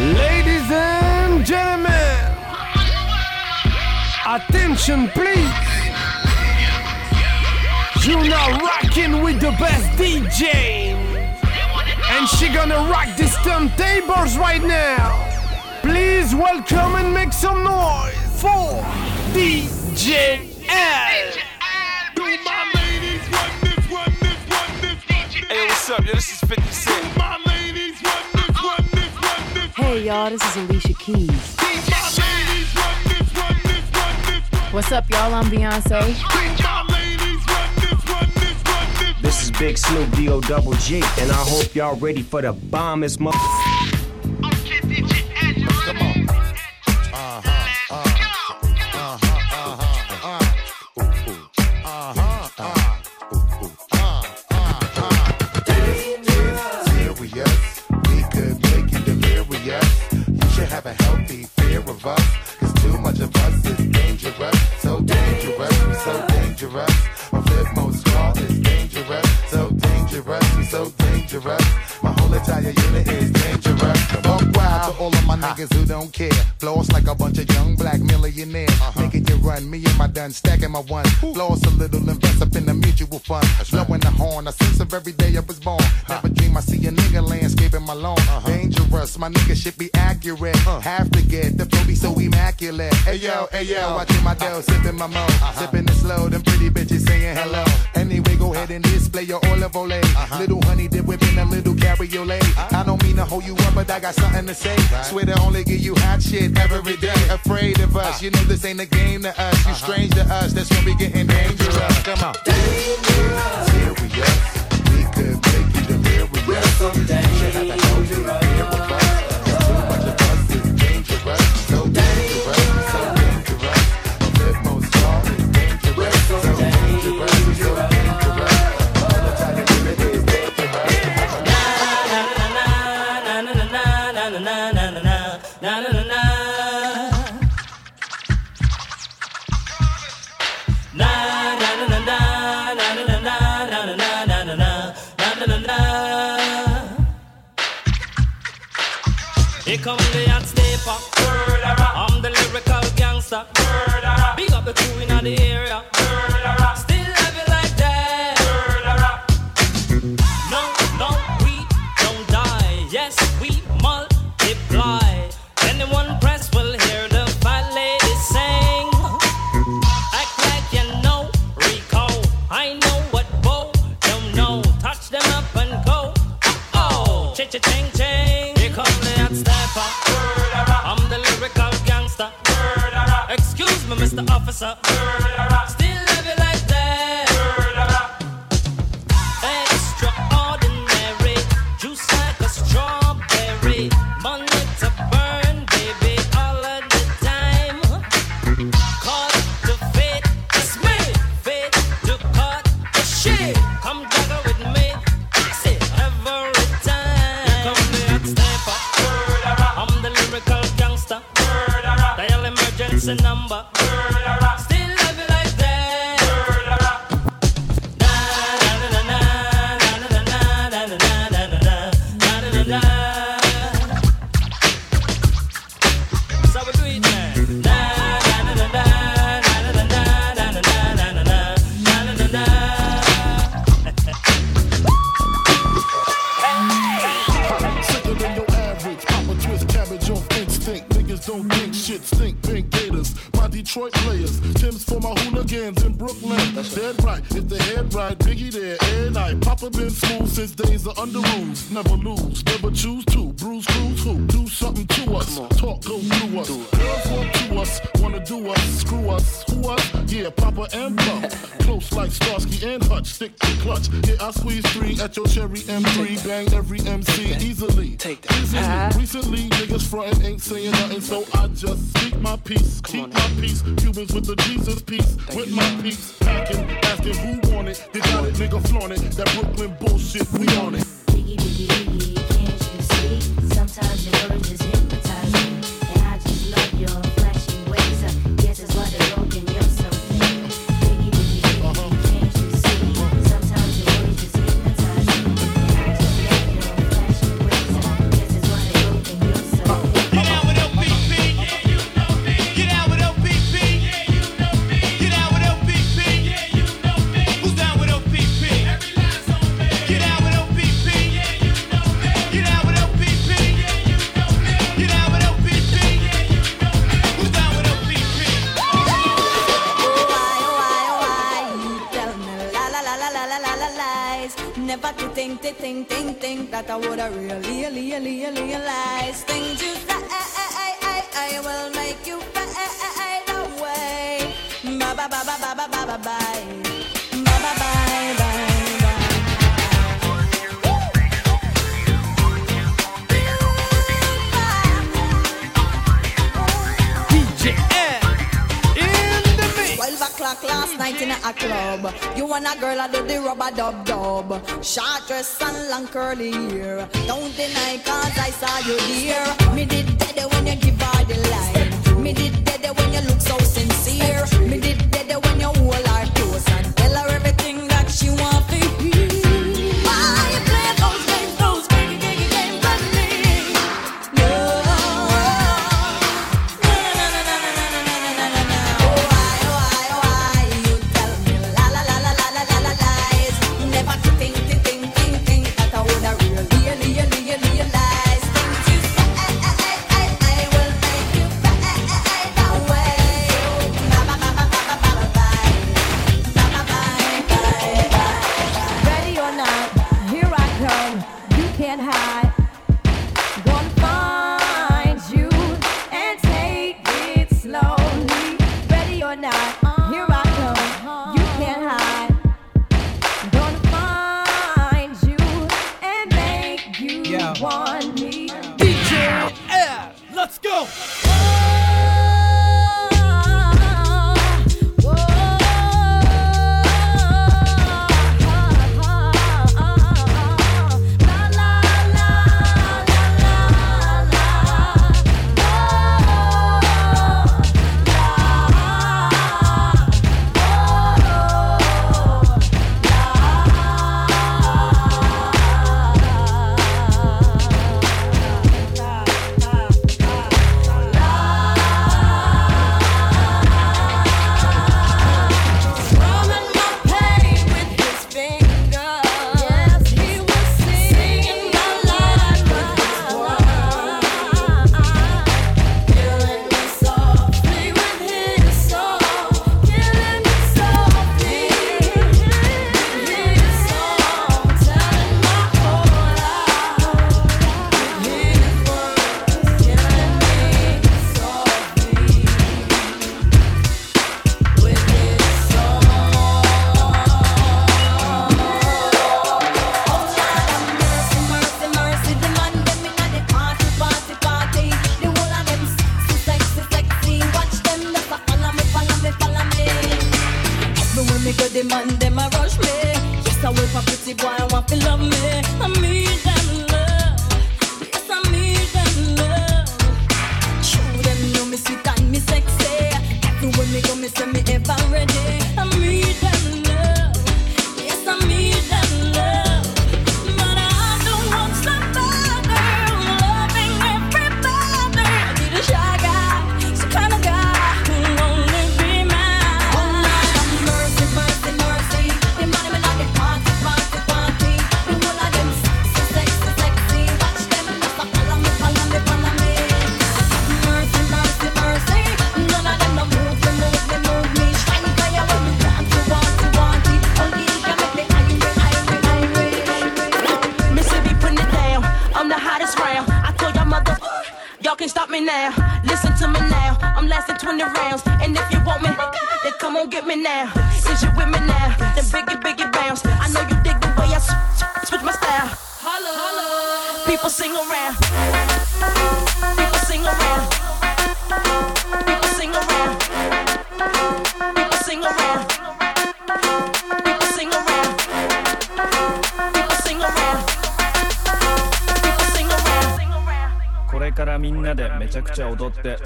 [0.00, 2.34] Ladies and gentlemen,
[4.26, 5.52] attention please.
[8.06, 10.94] You're now rocking with the best DJ.
[12.12, 15.28] And she gonna rock these turntables right now.
[15.82, 18.82] Please welcome and make some noise for
[19.34, 20.70] DJ L.
[20.70, 21.40] Hey,
[29.90, 31.56] Hey y'all, this is Alicia Keys.
[34.70, 35.34] What's up, y'all?
[35.34, 36.14] I'm Beyonce.
[39.20, 43.18] This is Big Snoop D-O double G, and I hope y'all ready for the bombest
[43.18, 43.36] mother.
[76.00, 76.29] Don't care.
[76.60, 78.70] Floss like a bunch of young black millionaires.
[78.94, 81.06] Making you run, me and my done stacking my one.
[81.32, 83.46] Floss a little, invest up in the mutual fund.
[83.70, 85.82] Blowing the horn, a sense of every day I was born.
[86.06, 88.18] Never dream I see a nigga landscaping my lawn.
[88.44, 90.54] Dangerous, my nigga should be accurate.
[90.56, 92.92] Have to get the flow be so immaculate.
[93.08, 96.28] Hey yo, hey yo, watching my dough, sipping my mo, sipping it slow.
[96.28, 97.64] Them pretty bitches saying hello.
[97.94, 99.88] Anyway, go ahead and display your olive ole.
[100.38, 102.44] Little honey dip whipping a little cabriolet.
[102.70, 104.76] I don't mean to hold you up, but I got something to say.
[105.04, 107.14] Swear to only give you hot shit every day.
[107.30, 109.64] Afraid of us, you know this ain't a game to us.
[109.64, 109.74] You uh-huh.
[109.74, 112.02] strange to us, that's when we getting dangerous.
[112.02, 112.34] Come on.
[112.44, 114.00] Serious,
[114.90, 116.78] we could make you delirious.
[116.78, 117.54] So dangerous.
[117.54, 118.76] Have a healthy fear of us.
[118.76, 118.79] Too
[149.82, 150.96] come the hot stepper.
[151.94, 153.44] I'm the lyrical gangster.
[154.36, 155.82] Big up the crew in the area.
[155.94, 156.29] Still
[184.60, 185.59] Mr.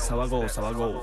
[0.05, 1.03] 騒ごう騒ごう。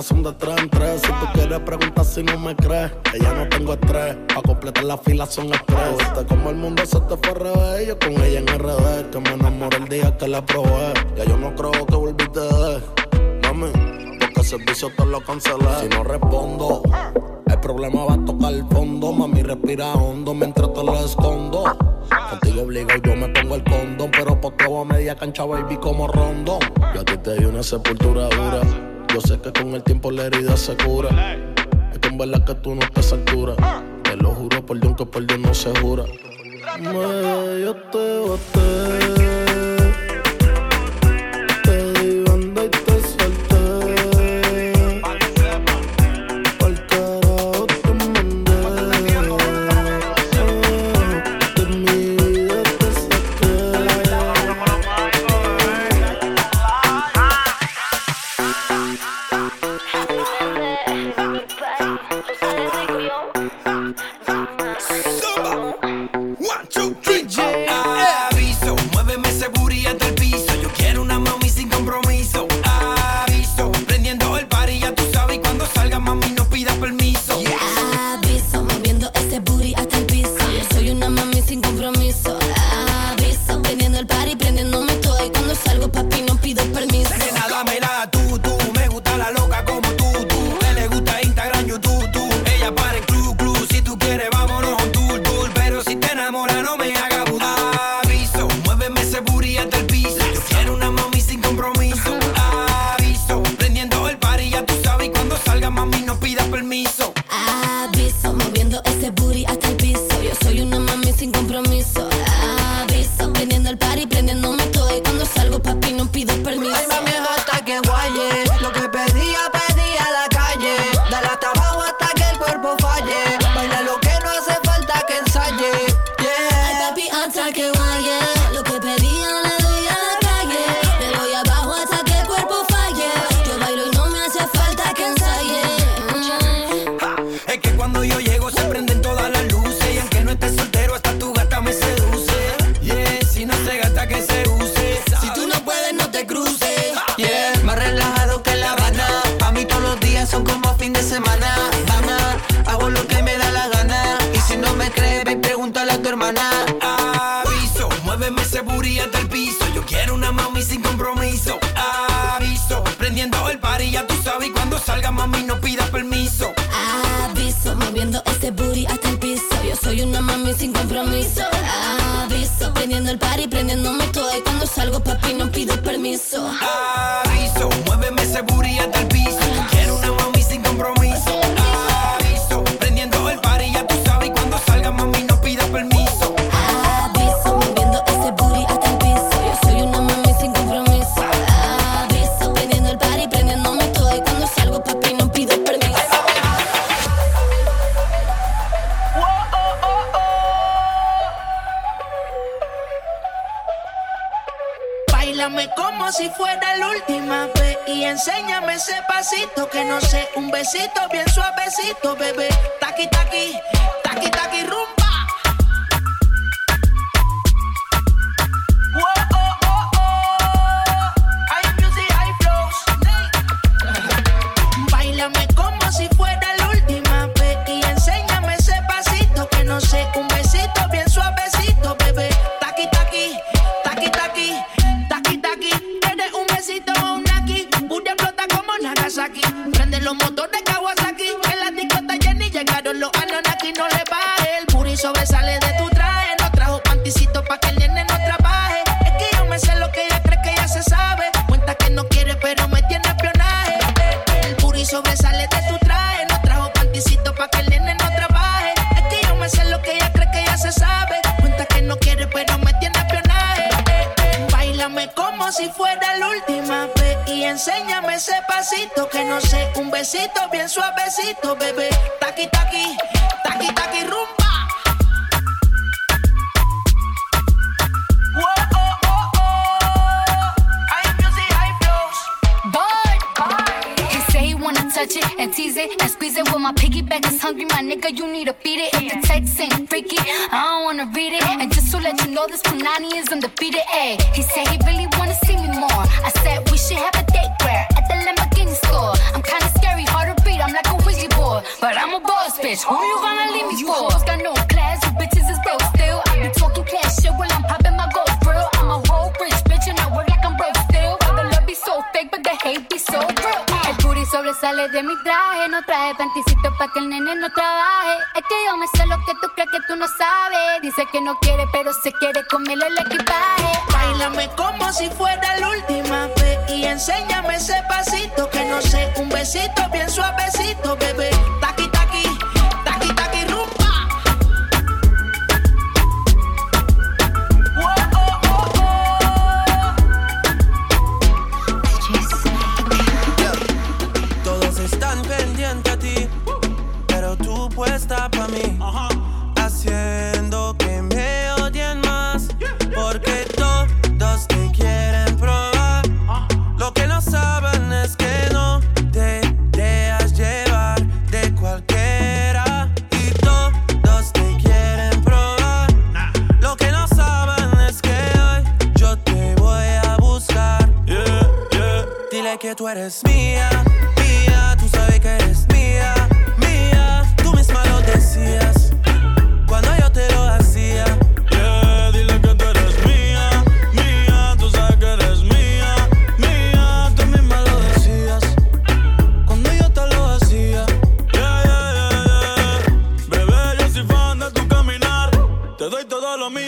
[0.00, 1.00] comunicación de tres en tres.
[1.02, 4.16] Si tú quieres preguntar si no me crees, que ya no tengo estrés.
[4.34, 5.78] Pa' completar la fila son estrés.
[5.92, 5.98] Oh.
[5.98, 7.88] Viste como el mundo se te fue revés.
[7.88, 10.94] Yo con ella en RD, que me enamoré el día que la probé.
[11.16, 12.80] Ya yo no creo que volviste de
[13.42, 13.70] mami,
[14.20, 15.66] porque servicio te lo cancelé.
[15.80, 16.82] Si no respondo,
[17.46, 19.12] el problema va a tocar el fondo.
[19.12, 21.64] Mami, respira hondo mientras te lo escondo.
[22.30, 24.10] Contigo obligo, yo me pongo el condón.
[24.12, 26.60] Pero por todo a media cancha, baby, como rondón.
[26.94, 28.89] Yo a ti te di una sepultura dura.
[29.12, 31.08] Yo sé que con el tiempo la herida se cura.
[31.92, 33.56] Es que en que tú no estás a altura.
[34.04, 36.04] Te lo juro por Dios que por Dios no se jura.
[36.78, 39.39] Me, yo te boté.
[163.20, 164.48] prendiendo el party, ya tú sabes.
[164.48, 166.52] Y cuando salga, mami, no pidas permiso.
[167.24, 169.44] Aviso, moviendo ese booty hasta el piso.
[169.62, 171.42] Yo soy una mami sin compromiso.
[172.22, 174.34] Aviso, prendiendo el party, prendiéndome todo.
[174.36, 176.50] Y cuando salgo, papi, no pido permiso.
[176.62, 176.99] Ah,
[211.90, 212.29] Tito, baby.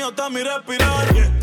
[0.03, 1.07] Mío hasta mi respirar.
[1.07, 1.42] Contigo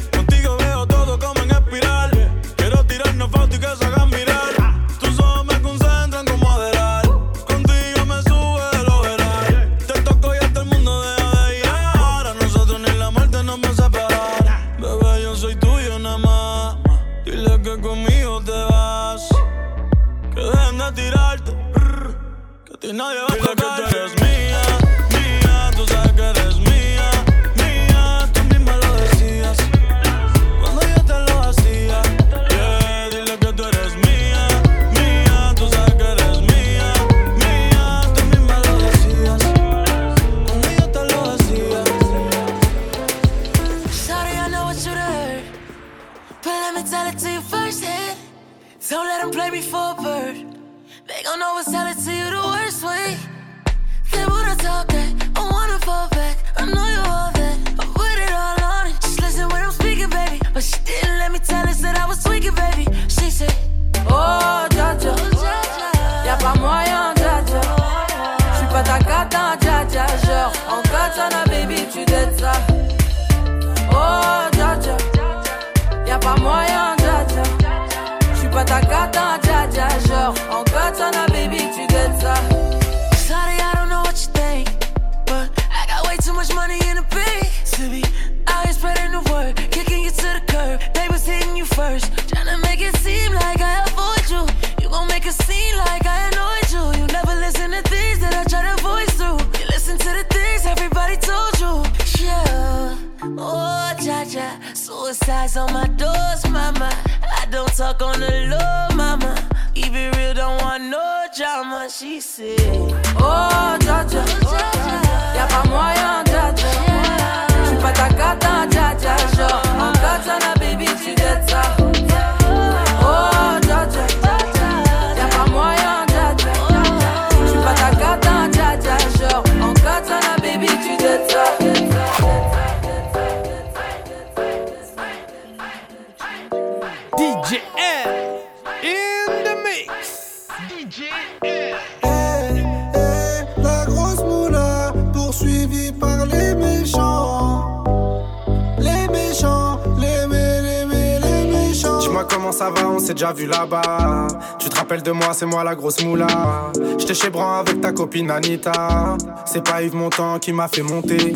[157.20, 159.18] chez Bran avec ta copine Anita.
[159.46, 161.34] C'est pas Yves Montand qui m'a fait monter.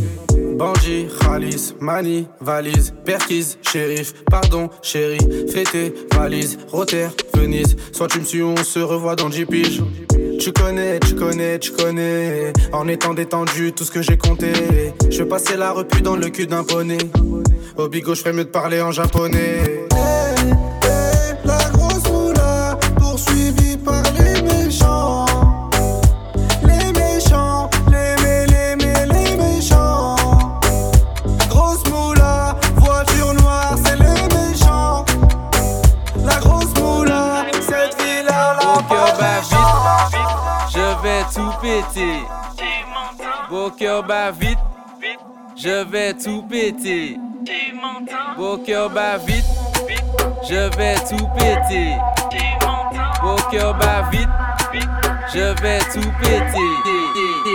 [0.55, 5.17] Bandit, Khalis, Mani, valise, Perquise, shérif, pardon, chéri,
[5.51, 7.75] fêté, valise, Rotter, Venise.
[7.91, 9.83] Soit tu me suis, on se revoit dans 10 piges.
[10.39, 12.53] Tu connais, tu connais, tu connais.
[12.71, 14.53] En étant détendu, tout ce que j'ai compté.
[15.09, 16.97] Je passais la repu dans le cul d'un poney.
[17.77, 19.72] Au bigot, je ferais mieux de parler en japonais.
[46.23, 47.17] tout péter.
[48.37, 49.43] Beau bon cœur bat vite,
[50.47, 51.95] je vais tout péter.
[53.21, 54.29] Beau bon cœur bat vite,
[55.33, 57.52] je vais tout péter.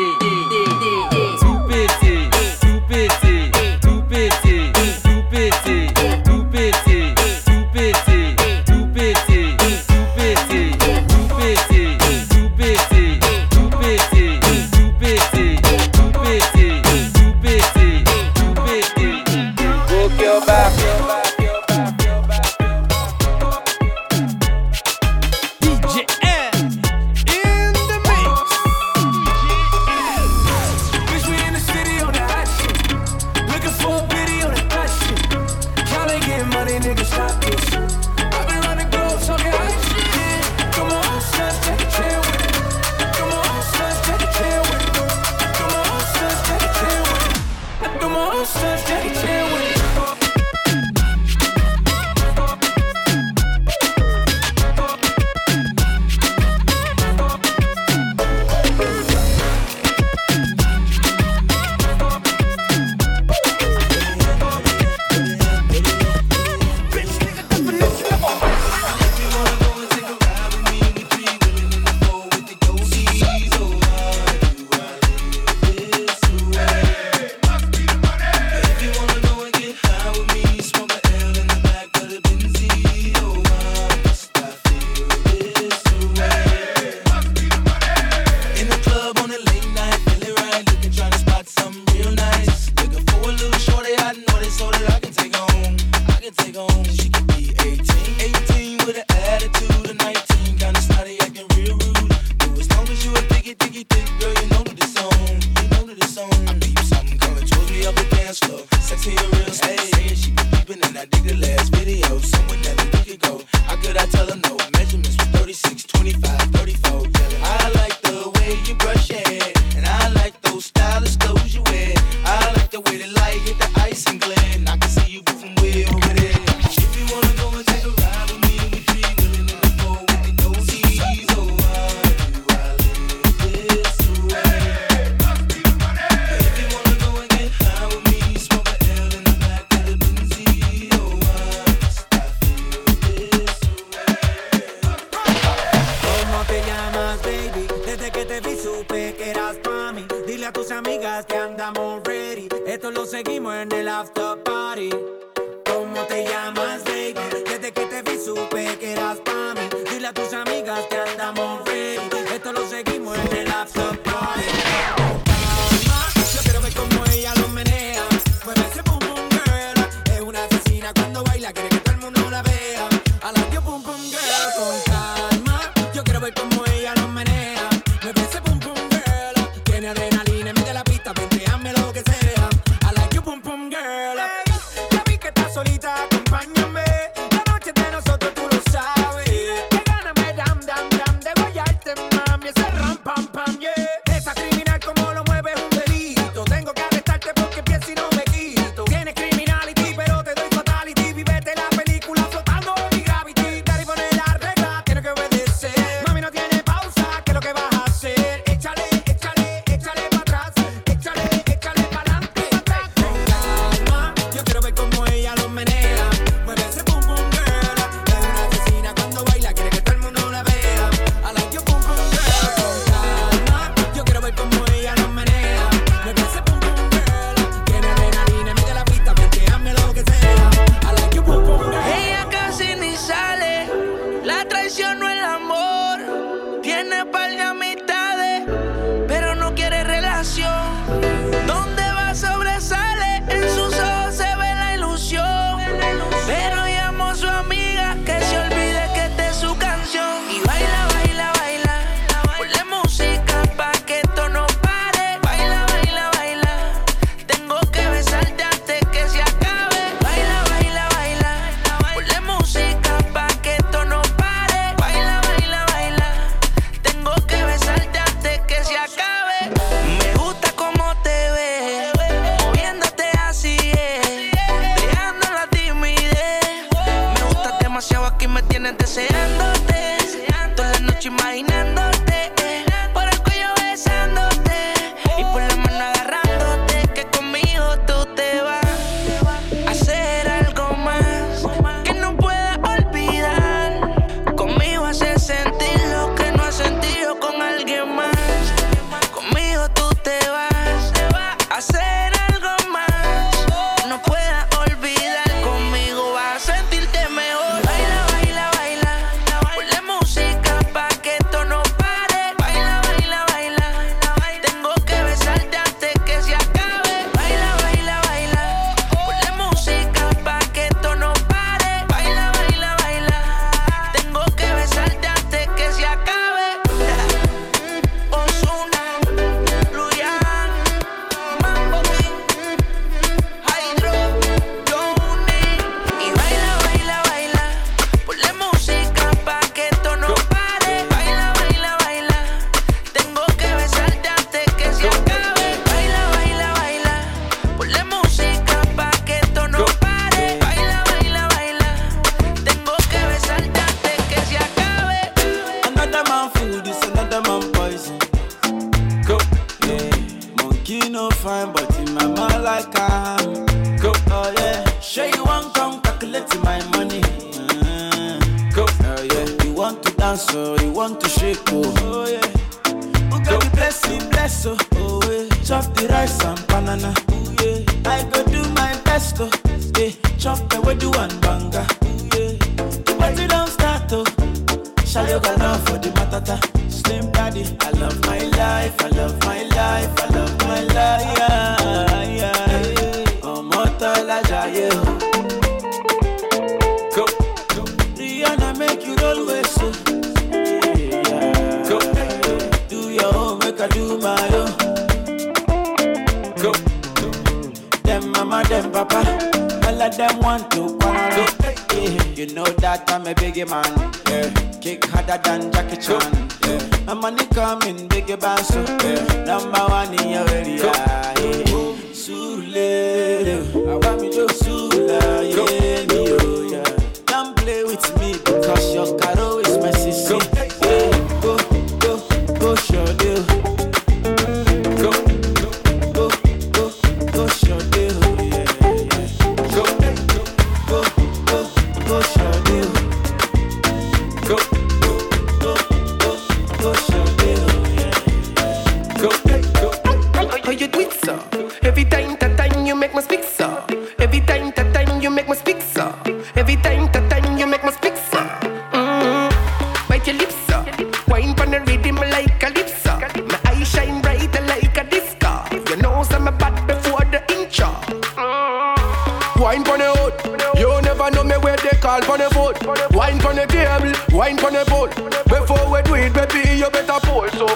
[471.88, 472.56] Call pon the foot.
[472.94, 474.94] Wine pon the table, wine pon the boat.
[475.26, 477.28] Before we do it, baby, you better pull.
[477.30, 477.46] So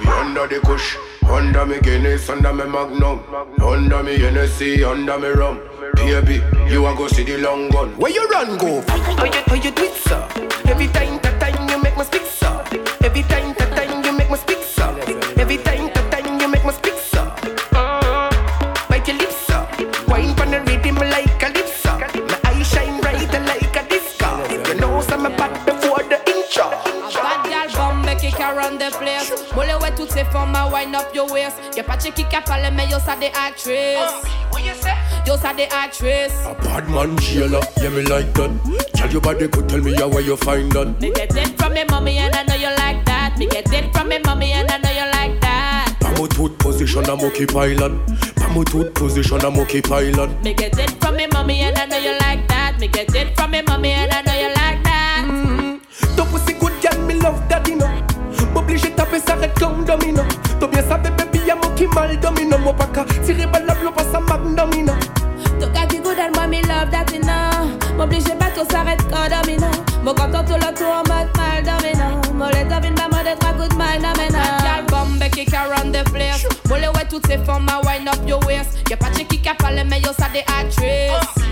[0.00, 0.96] We under the kush,
[1.28, 3.20] under me Guinness, under me Magnum,
[3.60, 5.60] under me Hennessy, under me rum.
[5.96, 7.90] Baby, you a go see the long gun.
[7.98, 8.80] Where you run go?
[8.88, 10.26] How you, how you do it, sir?
[10.64, 12.22] Every time, that time you make me speak,
[31.92, 33.98] waist Y'a pas de qui qui parle mais yo ça des actrices
[35.26, 36.32] Yo ça des actrices
[36.64, 38.50] bad man jailer, yeah me like that.
[38.94, 41.00] Tell your body could tell me how where you find that.
[41.00, 43.36] Me get it from me mommy and I know you like that.
[43.38, 45.94] Me get it from me mommy and I know you like that.
[46.00, 47.92] Pamo tooth position, I'm okay pilot.
[48.36, 50.30] Pamo tooth position, I'm okay pilot.
[50.42, 52.78] Me get it from me mommy and I know you like that.
[52.78, 55.24] Me get it from me mommy and I know you like that.
[55.28, 56.16] Mm-hmm.
[56.16, 57.86] Ton pussy good girl, me love daddy no
[58.54, 59.52] M'oblige taper ça red
[61.86, 64.20] baby y'a mon qui mal domino Mon pas qu'à tirer balle la blow pas ça
[64.20, 64.92] magnomino
[65.60, 67.96] Ton gars qui good and moi me love that you know.
[67.96, 69.68] M'oblige pas tout s'arrête quand domino
[70.02, 73.38] Mon content tout le tour en mode mal domino Mon les domine pas moi de
[73.38, 76.46] trois coups de mal domino Bad gal bombe qui around the place.
[76.68, 78.78] Molle ouais toutes ces formes à wind up your waist.
[78.90, 81.42] Y'a pas de qui qui parle mais yo ça des actrices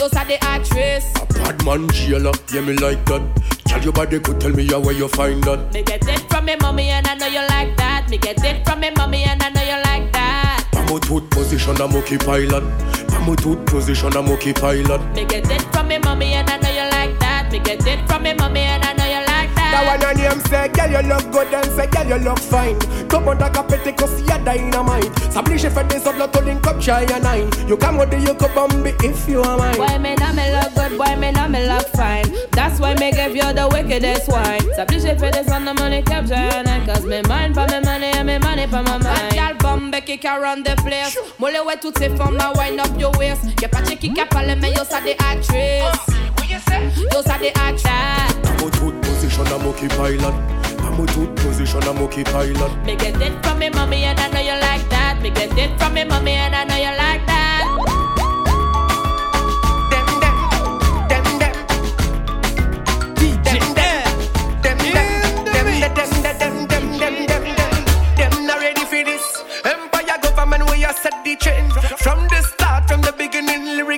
[0.00, 1.12] Yo ça des actrices
[1.44, 3.20] Bad man jailer, yeah me like that.
[3.66, 5.72] Tell your body could tell me how where you find that.
[5.74, 8.66] Me get it from me mommy and I know you like that Me get it
[8.66, 12.64] from me mommy and I know you like that Pamo tooth position, I'm okay pilot.
[13.08, 15.02] Pamo tooth position, I'm okay pilot.
[15.14, 18.08] Me get it from me mommy and I know you like that Me get it
[18.08, 19.29] from me mommy and I know you like that.
[19.70, 22.78] That one your name say, girl you look good and say, girl you look fine.
[23.08, 25.10] Come on, like a petty cause you're dynamite.
[25.32, 27.50] S'oblige fait des autres to link up shy and nine.
[27.68, 29.76] You come with the you could bomb if you are mine.
[29.76, 32.26] Boy, me know me look good, boy, me know me look fine.
[32.52, 34.60] That's why me give you the wickedest wine.
[34.76, 38.10] S'oblige fait des on the money capture and I cause me mind for me money
[38.12, 39.04] and me money for my mind.
[39.04, 41.16] Bad Girl, bomb kick around the place.
[41.38, 43.42] Mole ouais toutes ces femmes à wind up your waist.
[43.60, 46.16] Y'a pas de qui parle mais yo ça des actrices.
[46.50, 47.90] Yo ça des actors.
[48.44, 50.34] I'm a good position, I'm okay pilot.
[50.80, 52.72] I'm a good position, I'm okay pilot.
[52.84, 55.20] Me get it from me mommy and I know you like that.
[55.22, 57.40] Me get it from me mommy and I know you like that.
[72.04, 72.29] Them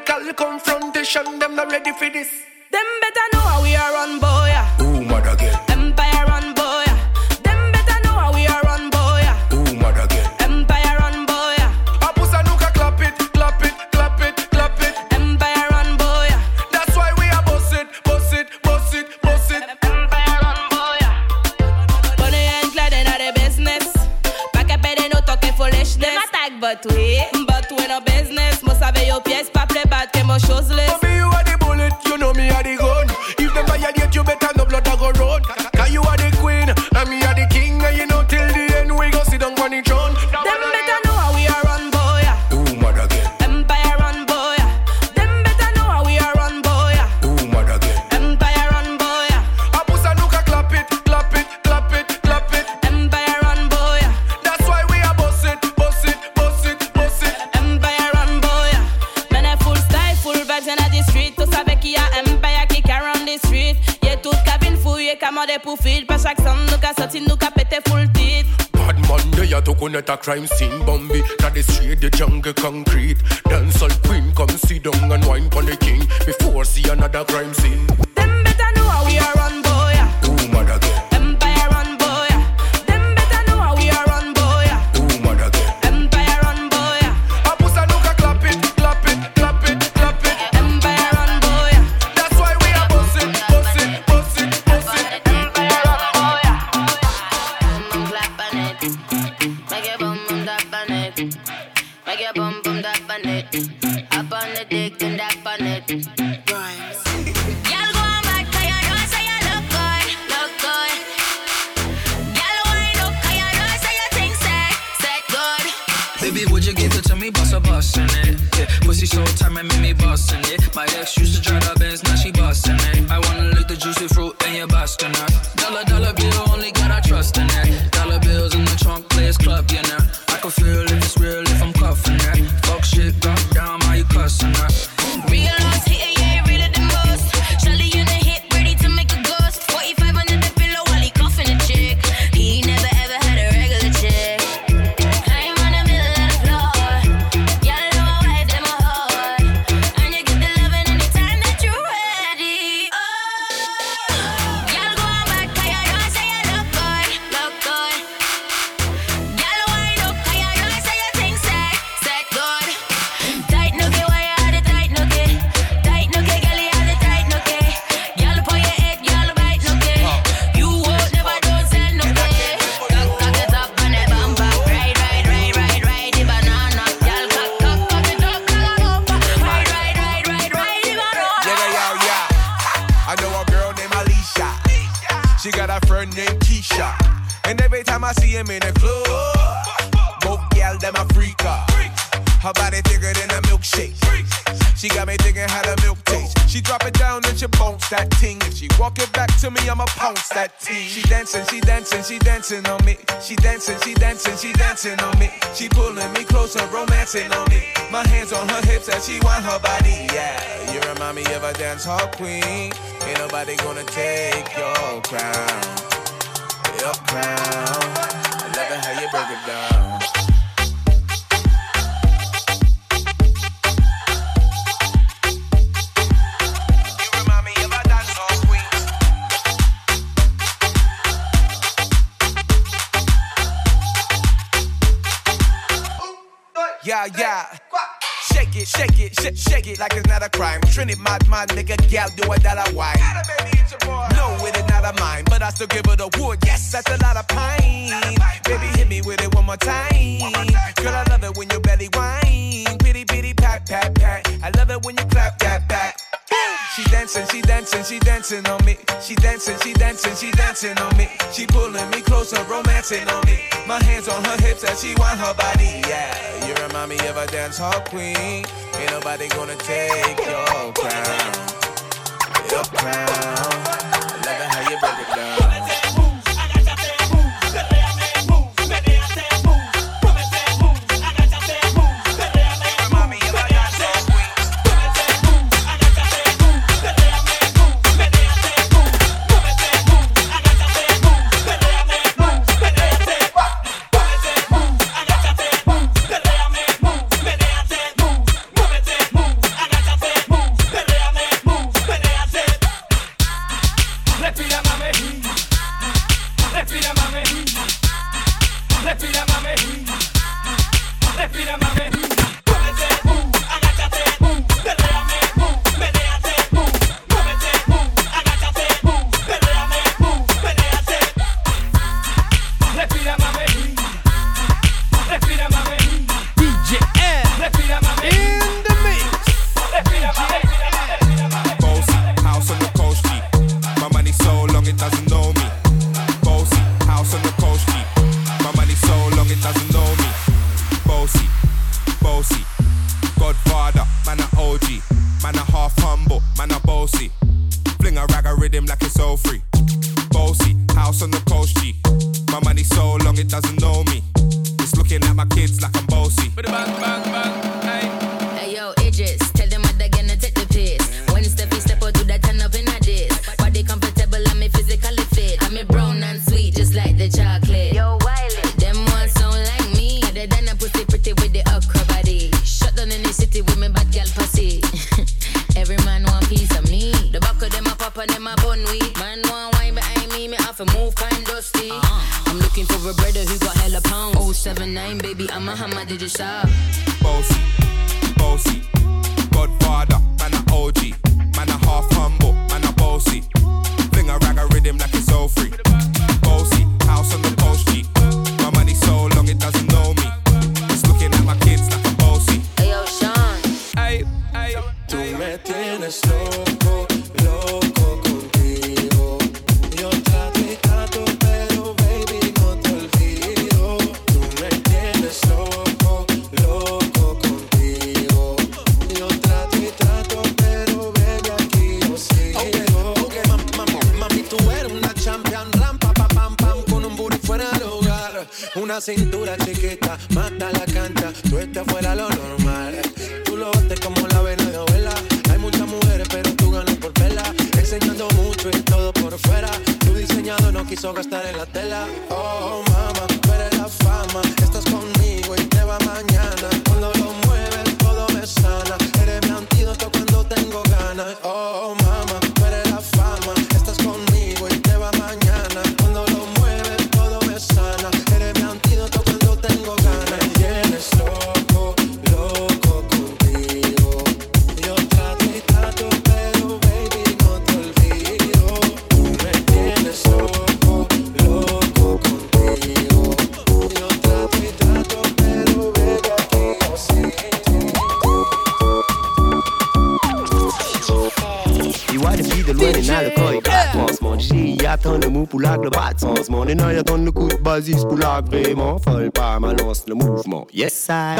[0.05, 1.38] beginning, lyrical confrontation.
[1.38, 2.28] Them not ready for this.
[2.70, 4.46] Them better know how we are run, boy.
[4.48, 4.82] yeah.
[4.82, 5.59] Ooh, mother again.
[5.68, 6.84] Empire run, boy.
[7.42, 9.20] Them better know how we are run, boy.
[9.22, 9.55] yeah.
[9.55, 10.30] Ooh, mother again.
[10.40, 11.55] Empire run, boy.
[11.59, 11.74] yeah.
[12.00, 14.94] Apusa nuka clap it, clap it, clap it, clap it.
[15.12, 16.28] Empire run, boy.
[16.72, 19.62] That's why we are boss it, boss it, boss it, boss it.
[19.82, 20.96] Empire run, boy.
[21.00, 22.16] yeah.
[22.16, 23.92] Bonnie and Clyde in the business.
[24.53, 25.98] Pas qu'à payer nos talking foolishness.
[25.98, 27.32] Them attack, but we, but we no business.
[28.64, 30.90] Mo savez yo pièce, pas play bad que mo choseless.
[31.00, 32.91] For me, you are the bullet, you know me are the gun.
[65.53, 66.07] Commandé pour feed.
[66.07, 68.48] Pas chaque son, nous qu'a sorti, nous qu'a pété full titre.
[68.72, 73.18] Bad man, they are to a crime scene Bambi, na the street, the jungle concrete
[73.44, 77.86] Dancehall queen, come sit down and wine pon the king Before see another crime scene
[78.16, 79.61] Them better know how we are run,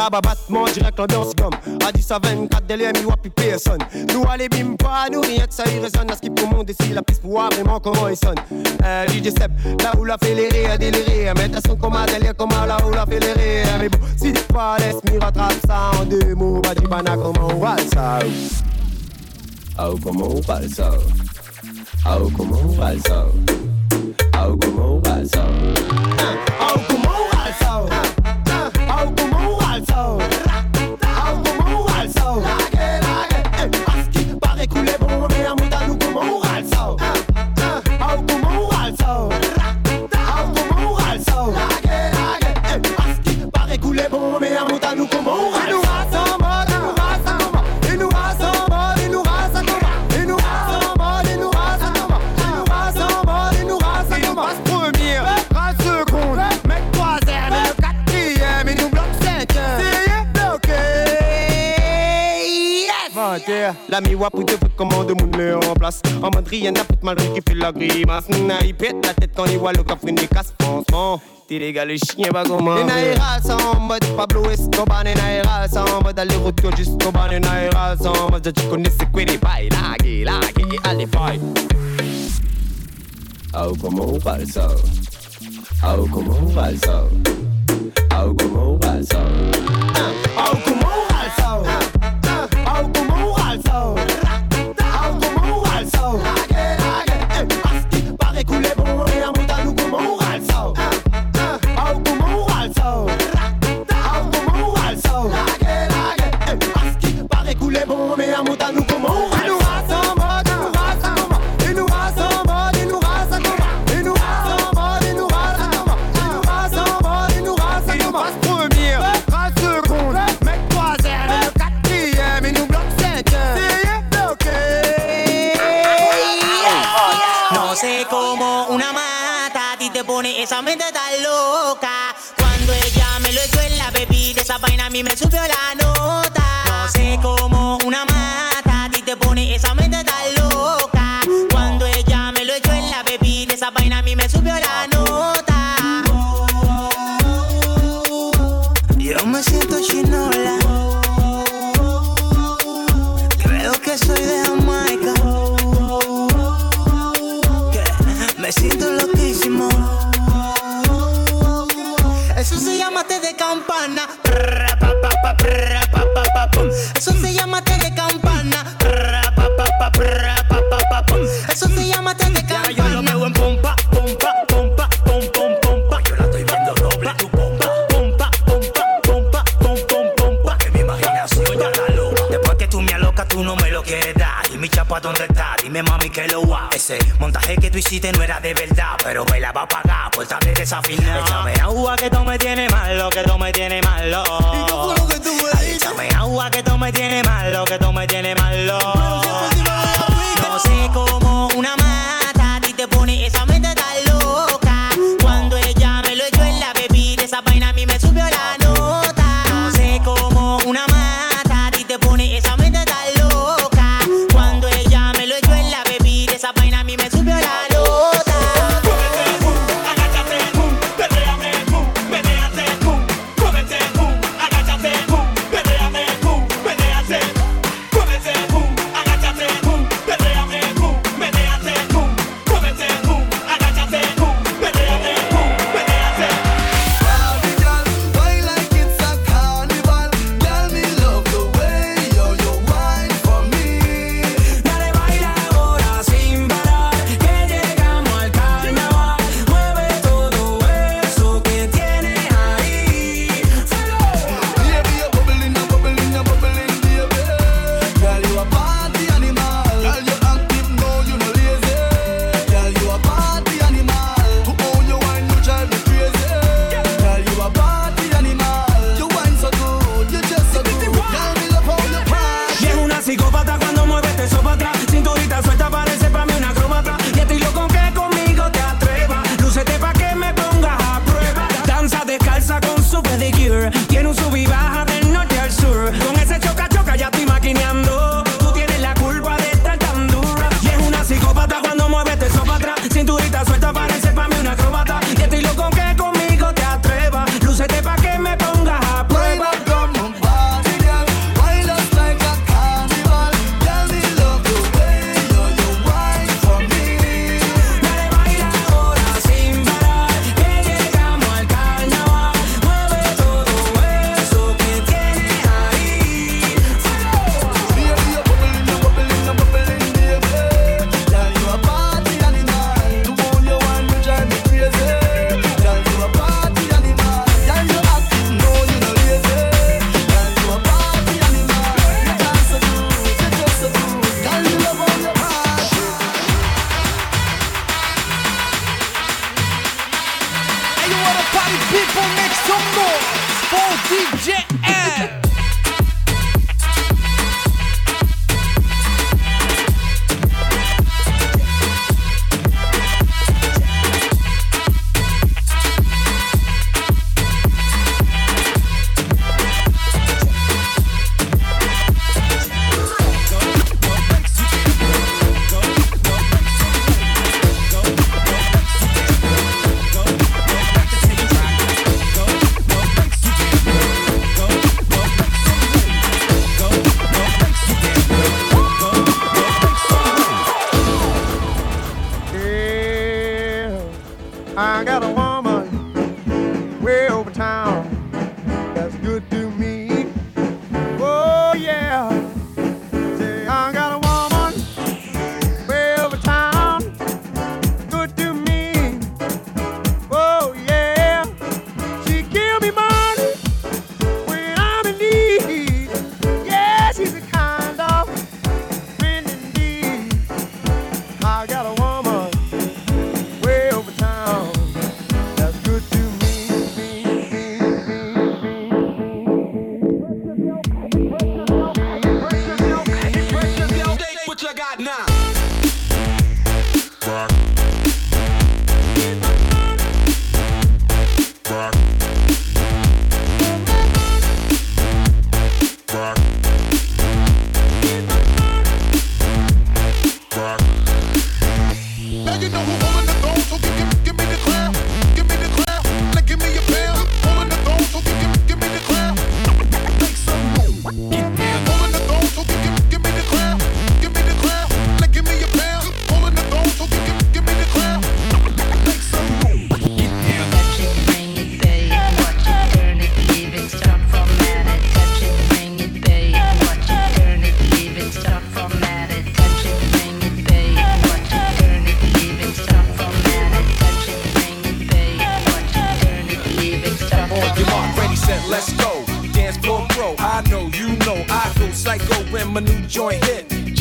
[0.03, 1.55] Tababat, mon direct, l'ambiance gomme.
[1.87, 3.79] À 10 à 24, délire, mi plus personne.
[4.13, 6.11] Nous, allez, bim, pas nous, rien que ça y résonne.
[6.11, 8.35] À ce qu'il monde ici, la piste pour voir vraiment comment il sonne.
[8.85, 11.33] Euh, DJ Seb, là où la fédérée a déliré.
[11.37, 13.63] Mais t'as son coma, délire, coma, là où la fédérée.
[13.79, 16.61] Mais bon, si tu pas, laisse-moi rattraper ça en deux mots.
[16.61, 18.19] Badibana, comment on va ça?
[19.79, 20.91] Oh, comment on ça?
[22.09, 23.27] Oh, comment on ça?
[64.07, 67.29] mi wap ou te fè koman de moun en plas An mode rien apet malri
[67.35, 71.21] ki fè la grimas Nina pète la tèt kan y walo ka frine kas Franchement,
[71.49, 75.05] t'es les le chien va comment Nina y rase en mode Pablo Escobar.
[75.05, 78.53] Nina y rase en mode aller route que jusqu'au bas Nina y rase en mode
[78.53, 79.23] tu connais c'est quoi
[80.85, 81.41] allez bye.
[83.55, 84.69] Ah comment on parle ça?
[85.83, 87.05] Ah oh comment on ça?
[88.11, 90.72] Ah comment on ça?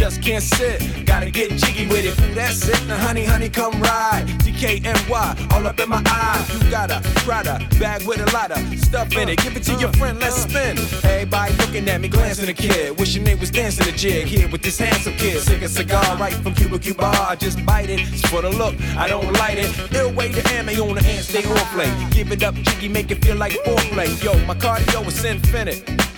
[0.02, 2.20] Just can't sit, gotta get jiggy with it.
[2.20, 2.88] Ooh, that's it.
[2.88, 4.26] Now, honey, honey, come ride.
[4.42, 6.64] DKNY, all up in my eyes.
[6.64, 9.38] You got a Prada bag with a lot of stuff in it.
[9.38, 10.80] Give it to your friend, let's spin.
[11.04, 13.00] Everybody looking at me, glancing a kid.
[13.00, 15.40] Wishing they was dancing a jig here with this handsome kid.
[15.40, 17.06] Sick a cigar right from Cuba Cuba.
[17.06, 18.00] I just bite it.
[18.00, 19.70] It's for the look, I don't light it.
[19.94, 21.94] Ill way to ammo on the hand, stay on play.
[22.10, 24.10] Give it up, jiggy, make it feel like foreplay.
[24.24, 26.11] Yo, my cardio is infinite.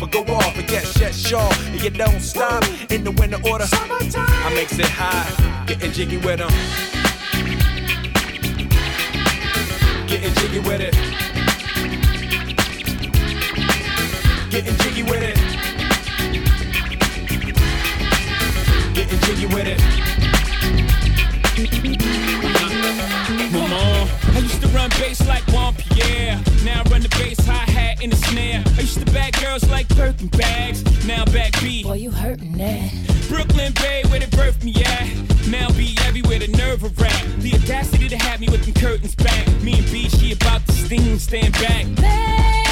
[0.00, 1.50] or go off, and get shut sure.
[1.72, 3.66] And you don't stop in the winter order.
[3.70, 6.50] I makes it high, getting jiggy with them.
[10.06, 10.94] Getting jiggy with it.
[14.50, 15.36] Getting jiggy with it.
[18.94, 19.80] Getting jiggy with it.
[23.52, 26.40] Mama, I used to run bass like Juan Pierre.
[26.64, 28.62] Now I run the bass hi in the snare.
[28.66, 30.82] I used to bag girls like Birkin bags.
[31.06, 31.82] Now back B.
[31.82, 32.92] Boy, you hurting that.
[33.28, 35.48] Brooklyn Bay, where they birthed me at.
[35.48, 37.24] Now be everywhere, the nerve of rap.
[37.38, 39.46] The audacity to have me with them curtains back.
[39.62, 41.86] Me and B, she about to sting, stand back.
[41.96, 42.67] Baby,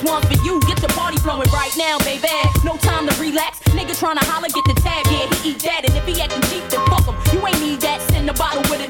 [0.00, 0.60] this one's for you.
[0.60, 2.28] Get the party flowing right now, baby.
[2.64, 3.58] No time to relax.
[3.70, 5.06] Nigga tryna holler, get the tab.
[5.06, 5.84] Yeah, he eat that.
[5.84, 7.16] And if he acting cheap, then fuck him.
[7.32, 8.00] You ain't need that.
[8.10, 8.89] Send a bottle with it,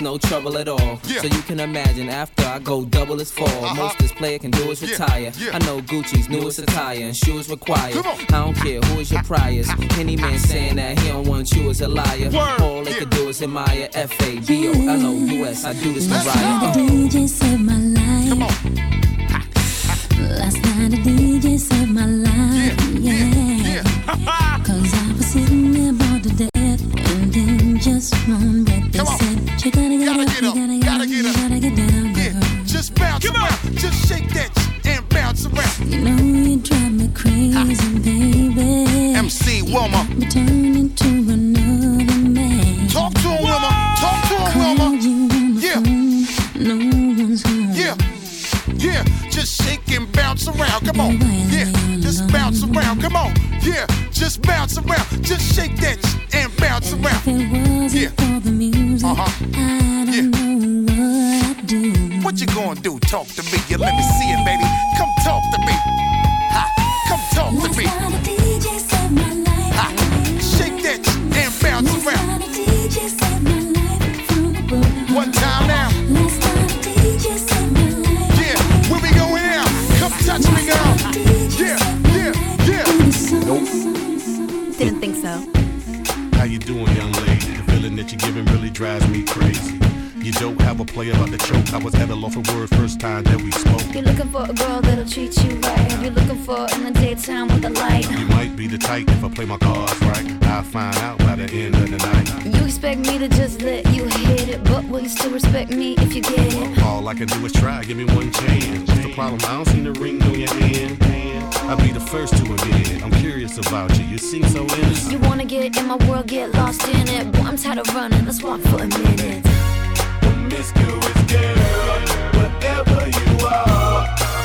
[0.00, 1.00] no trouble at all.
[1.04, 1.20] Yeah.
[1.20, 3.48] So you can imagine after I go double as fall.
[3.48, 3.74] Uh-huh.
[3.74, 5.20] Most this player can do is retire.
[5.20, 5.32] Yeah.
[5.38, 5.56] Yeah.
[5.56, 7.96] I know Gucci's newest attire and shoes required.
[7.96, 9.68] I don't care who is your priors.
[9.98, 12.30] Any man saying that he don't want you is a liar.
[12.30, 12.60] Word.
[12.60, 12.98] All they yeah.
[12.98, 15.64] can do is admire F A B O L O U S.
[15.64, 17.60] I do this to riot.
[17.60, 17.99] My life.
[88.80, 89.78] drives me crazy.
[90.24, 91.70] You don't have a player about the choke.
[91.74, 93.84] I was at a loss for words first time that we spoke.
[93.92, 96.00] You're looking for a girl that'll treat you right.
[96.00, 98.10] You're looking for in the daytime with the light.
[98.10, 100.44] You might be the type if I play my cards right.
[100.44, 102.56] I'll find out by the end of the night.
[102.56, 105.92] You expect me to just let you hit it, but will you still respect me
[105.98, 106.82] if you get it?
[106.82, 107.84] All I can do is try.
[107.84, 108.88] Give me one chance.
[108.88, 109.40] What's the problem?
[109.44, 111.29] I don't see the ring on your hand.
[111.70, 113.00] I'll be the first to admit it.
[113.04, 114.04] I'm curious about you.
[114.04, 115.12] You seem so innocent.
[115.12, 117.30] You wanna get in my world, get lost in it.
[117.30, 118.24] Boy, I'm tired of running.
[118.26, 119.44] Let's walk for a minute.
[120.20, 122.00] Promiscuous girl,
[122.34, 124.39] whatever you are.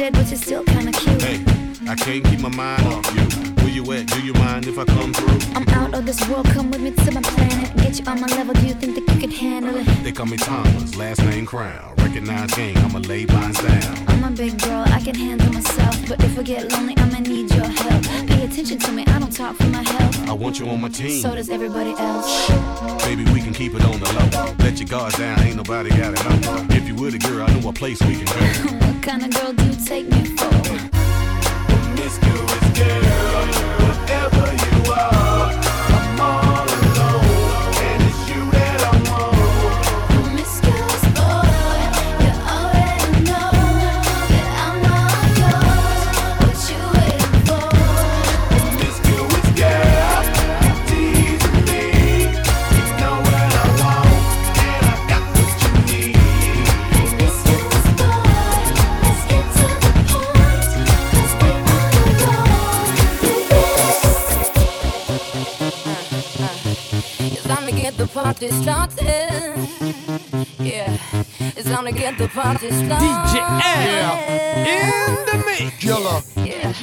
[0.00, 1.20] Dead, but you're still kinda cute.
[1.20, 1.38] Hey,
[1.86, 3.24] I can't keep my mind off you.
[3.60, 4.06] Where you at?
[4.06, 5.40] Do you mind if I come through?
[5.54, 7.68] I'm out of this world, come with me to my planet.
[7.82, 9.84] Get you on my level, do you think that you could handle it?
[10.02, 11.94] They call me Thomas, last name Crown.
[11.98, 13.94] Recognize gang, I'ma lay lines down.
[14.08, 15.94] I'm a big girl, I can handle myself.
[16.08, 18.02] But if I get lonely, I'ma need your help.
[18.30, 20.28] Pay attention to me, I don't talk for my health.
[20.30, 21.20] I want you on my team.
[21.20, 22.48] So does everybody else.
[23.04, 24.54] Baby, we can keep it on the low.
[24.64, 26.74] Let your guard down, ain't nobody got it.
[26.78, 28.86] If you were the girl, I know a place we can go.
[29.02, 30.50] kind of girl do you take me for?
[31.68, 33.46] Promiscuous girl,
[33.80, 35.29] whatever you are,
[68.22, 69.56] party started.
[70.58, 70.98] Yeah,
[71.56, 73.06] it's time to get the party started.
[73.26, 74.18] DJ L
[74.66, 75.76] in the mix.
[75.78, 76.20] Killer.
[76.36, 76.74] Yeah.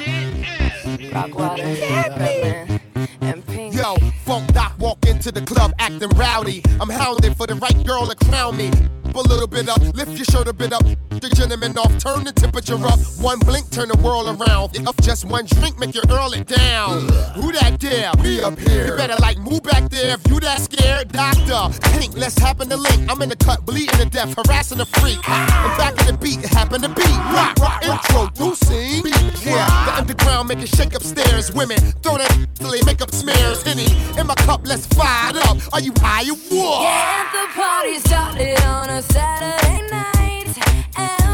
[1.14, 2.81] Rockwater, Redman,
[3.22, 3.76] and Pink.
[3.76, 3.95] Yo,
[4.26, 6.64] Funk Doc walk into the club acting rowdy.
[6.81, 8.72] I'm hounding for the right girl to crown me.
[9.15, 10.84] A little bit up, lift your shirt a bit up.
[11.09, 12.99] The gentleman off, turn the temperature up.
[13.19, 14.77] One blink, turn the world around.
[14.88, 17.09] Up just one drink, make you earl it down.
[17.34, 18.13] Who that there?
[18.21, 18.88] Me up here.
[18.88, 21.73] You better like move back there if you that scared, doctor.
[21.97, 23.09] Pink, let's happen to link.
[23.09, 25.17] I'm in the cut, bleeding to death, harassing a freak.
[25.27, 29.07] I'm back in the beat, it happen to be rock, rock, introducing.
[29.41, 31.51] Yeah, the underground make it shake upstairs.
[31.51, 33.63] Women throw that till they make up smears.
[33.63, 33.88] Henny
[34.19, 35.57] in my cup, let's fire up.
[35.73, 36.81] Are you high or what?
[36.84, 41.26] Yeah, the party started on a Saturday night.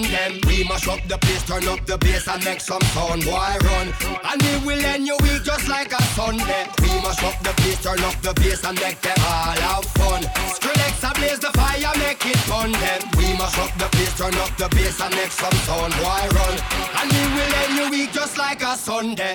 [0.00, 0.40] Fun them.
[0.46, 3.92] We must up the place, turn up the bass and make some sound, boy run.
[4.24, 6.66] And we will end your week just like a Sunday.
[6.82, 10.22] We must up the place, turn up the bass and make them all have fun.
[10.54, 13.00] Skrillex ablaze the fire, make it fun them.
[13.16, 16.56] We must up the place, turn up the bass and make some sound, boy run.
[17.00, 19.34] And we will end your week just like a Sunday.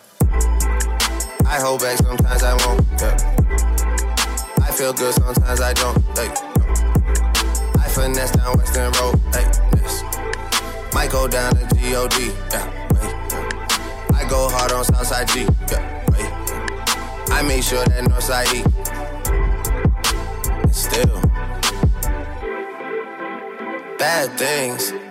[1.51, 2.81] I hold back sometimes I won't.
[2.97, 3.17] Yeah.
[4.63, 5.97] I feel good sometimes I don't.
[6.17, 6.31] Hey.
[7.77, 9.19] I finesse down Western Road.
[9.33, 9.45] Hey.
[9.75, 10.03] Yes.
[10.93, 12.13] Might go down to God.
[12.53, 12.65] Yeah.
[14.15, 15.45] I go hard on Southside G.
[17.33, 18.63] I make sure that Northside E.
[20.71, 21.21] Still,
[23.97, 24.93] bad things.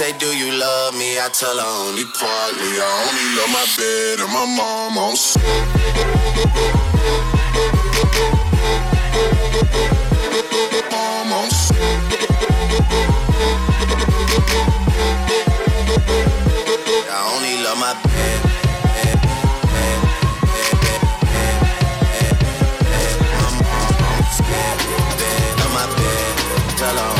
[0.00, 1.18] Say, Do you love me?
[1.18, 2.80] I tell her only partly.
[2.80, 5.14] I only love my bed and my mom oh, on
[10.90, 11.48] Mom oh, on
[17.10, 18.40] I only love my bed.
[23.36, 23.52] Oh,
[25.96, 26.78] bed.
[26.78, 27.19] Tell her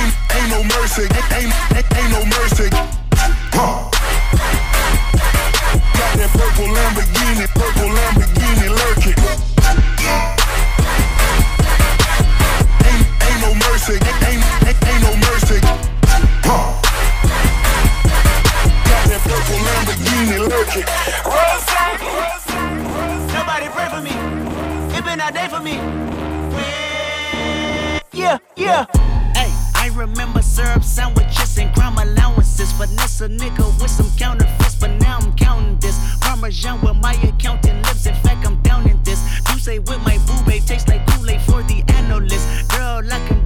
[0.00, 2.68] Ain't, ain't no mercy, ain't, ain't, ain't no mercy.
[3.52, 3.84] Huh.
[5.92, 9.18] Got that purple Lamborghini, purple Lamborghini lurking.
[12.88, 15.60] Ain't, ain't no mercy, ain't, ain't, ain't no mercy.
[16.48, 16.80] Huh.
[23.34, 24.14] Nobody pray for me.
[24.96, 25.76] It been a day for me.
[28.12, 29.09] Yeah, yeah.
[30.00, 32.72] Remember syrup sandwiches and crime allowances.
[32.72, 35.94] Finesse a nigga with some counterfeits, but now I'm counting this.
[36.22, 38.06] Parmesan with my accountant lips.
[38.06, 39.20] In fact, I'm down in this.
[39.50, 42.70] You say with my boo babe tastes like Kool-Aid for the analyst.
[42.70, 43.39] Girl, I can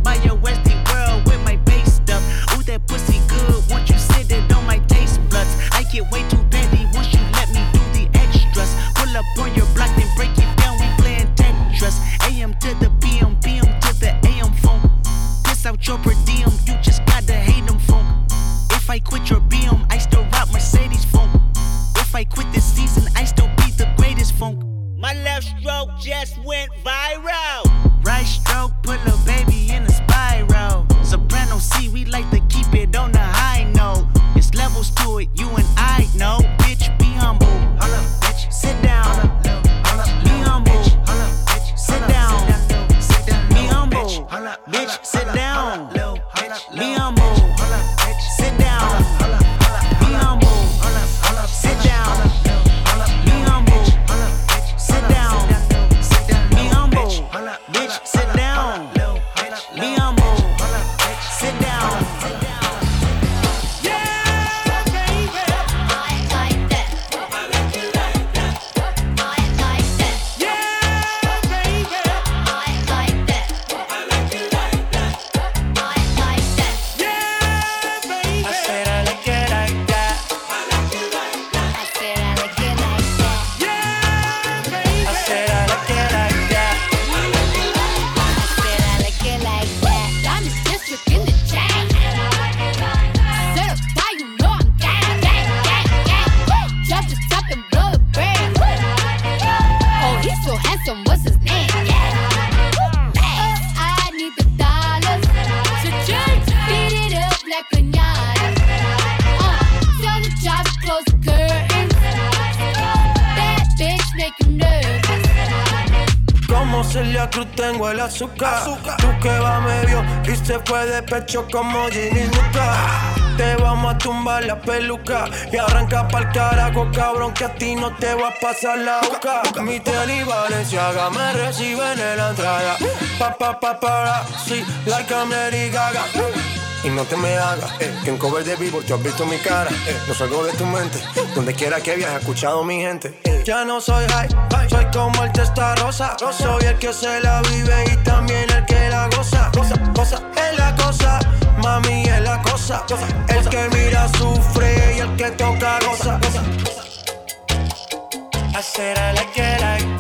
[121.14, 122.28] pecho como Ginny.
[123.36, 127.94] Te vamos a tumbar la peluca y arranca pa'l carajo, cabrón, que a ti no
[127.96, 129.42] te va a pasar la boca.
[129.62, 132.76] Mi tele y Valenciaga me reciben en la entrada.
[133.18, 136.04] Pa, pa, pa, para, sí, like I'm Gaga.
[136.84, 139.38] Y no te me hagas, eh, que en cover de vivo tú has visto mi
[139.38, 139.70] cara.
[139.86, 140.98] Eh, no salgo de tu mente,
[141.34, 143.18] donde quiera que viajes, escuchado mi gente.
[143.24, 143.42] Eh.
[143.44, 144.28] Ya no soy high,
[144.68, 146.14] soy como el testa rosa.
[146.18, 149.50] Soy el que se la vive y también el que la goza.
[149.54, 150.33] Goza, goza,
[151.74, 152.84] mami es la cosa.
[153.28, 156.20] El que mira sufre y el que toca goza.
[158.56, 159.93] I said I like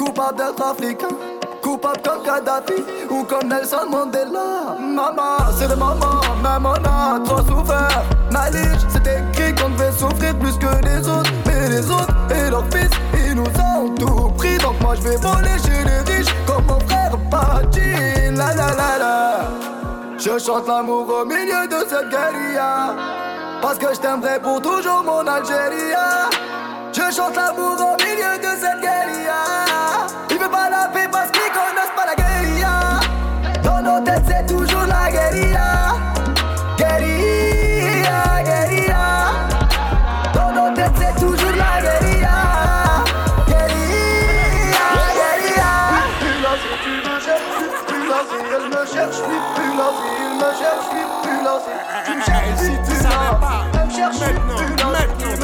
[0.00, 1.08] Coupables d'être africains,
[1.60, 4.74] coupables comme Kadhafi ou comme Nelson Mandela.
[4.80, 8.02] Maman, c'est de maman, même on a trop souffert.
[8.32, 11.30] Malige, c'est écrit qu'on devait souffrir plus que les autres.
[11.44, 14.56] Mais les autres et leurs fils, ils nous ont tout pris.
[14.56, 18.30] Donc moi je vais voler chez les riches comme mon frère Pachi.
[18.34, 19.40] La la la la.
[20.16, 22.94] Je chante l'amour au milieu de cette guérilla
[23.60, 25.94] Parce que je t'aimerai pour toujours mon Algérie
[26.92, 29.49] Je chante l'amour au milieu de cette guérilla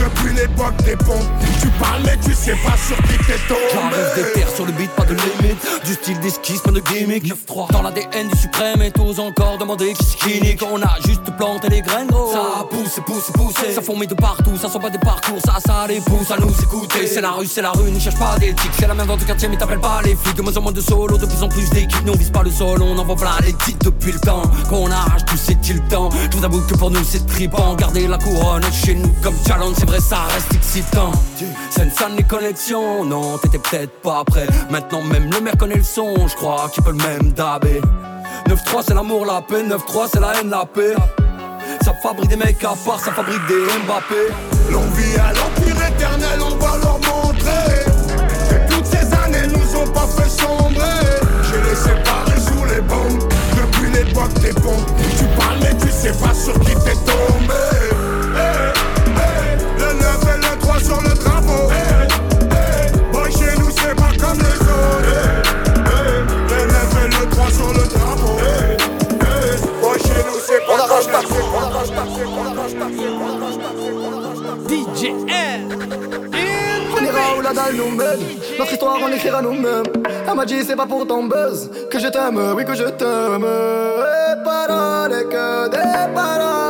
[0.00, 1.28] Depuis l'époque des pompes
[1.60, 3.60] Tu parles mais tu sais pas sur qui t'es tombé.
[3.72, 5.58] J'arrive des terres sur le beat, pas de limite.
[5.84, 7.24] Du style d'esquisse, pas de gimmick.
[7.24, 11.24] 9-3 Dans l'ADN du suprême et tous encore demander qui c'est qui On a juste
[11.36, 12.32] planté les graines gros.
[12.32, 15.38] Ça pousse, pousse, pousse Ça fourmille de partout, ça sont pas des parcours.
[15.44, 17.06] Ça, ça les pousse à nous écouter.
[17.06, 18.72] C'est la rue, c'est la rue, ne cherche pas d'éthique.
[18.78, 20.36] C'est la même dans le quartier mais t'appelles pas les flics.
[20.36, 22.06] De moins en moins de solo, de plus en plus d'équipes.
[22.06, 24.90] Nous on vise pas le sol, on envoie plein les titres depuis le temps Qu'on
[24.90, 27.74] arrache tout c'est il temps Je vous avoue que pour nous c'est tripant.
[27.74, 31.10] Garder la couronne chez nous comme challenge C'est vrai ça reste excitant.
[31.70, 33.04] C'est une salle connexions.
[33.04, 34.46] Non t'étais peut-être pas prêt.
[34.70, 36.14] Maintenant même le maire connaît le son.
[36.28, 37.80] Je crois qu'il peut le même dabé
[38.48, 39.62] 9-3 c'est l'amour, la paix.
[39.62, 40.94] 9-3 c'est la haine, la paix.
[41.82, 44.32] Ça fabrique des mecs à part, ça fabrique des Mbappé.
[44.70, 47.84] L'on vit à l'empire éternel, on va leur montrer
[48.48, 51.20] Que toutes ces années nous ont pas fait sombrer.
[51.50, 54.86] J'ai les séparés sous les bombes Depuis l'époque des pompes
[55.18, 57.69] Tu parles mais tu sais pas sur qui t'es tombé
[60.84, 61.70] sur le drapeau.
[61.70, 62.08] Eh,
[62.52, 65.14] eh, Boy chez nous c'est pas comme les autres.
[65.16, 68.34] Eh, eh, Le 9 et le 3 sur le drapeau.
[69.82, 71.06] Boy chez nous c'est pas comme
[74.68, 75.60] les DJ L.
[76.92, 78.20] On ira où la dalle nous mène.
[78.58, 79.84] Notre histoire on l'écrira nous-mêmes.
[80.28, 81.70] Elle m'a dit c'est pas pour ton buzz.
[81.90, 83.44] Que je t'aime, oui que je t'aime.
[83.44, 86.69] Et paroles et que des paroles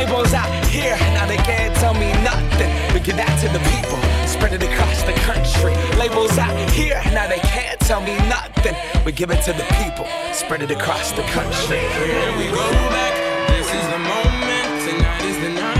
[0.00, 2.70] Labels out here, now they can't tell me nothing.
[2.94, 5.76] We give that to the people, spread it across the country.
[6.00, 8.74] Labels out here, now they can't tell me nothing.
[9.04, 11.80] We give it to the people, spread it across the country.
[11.80, 13.48] Here we go back.
[13.50, 14.88] This is the moment.
[14.88, 15.79] Tonight is the night.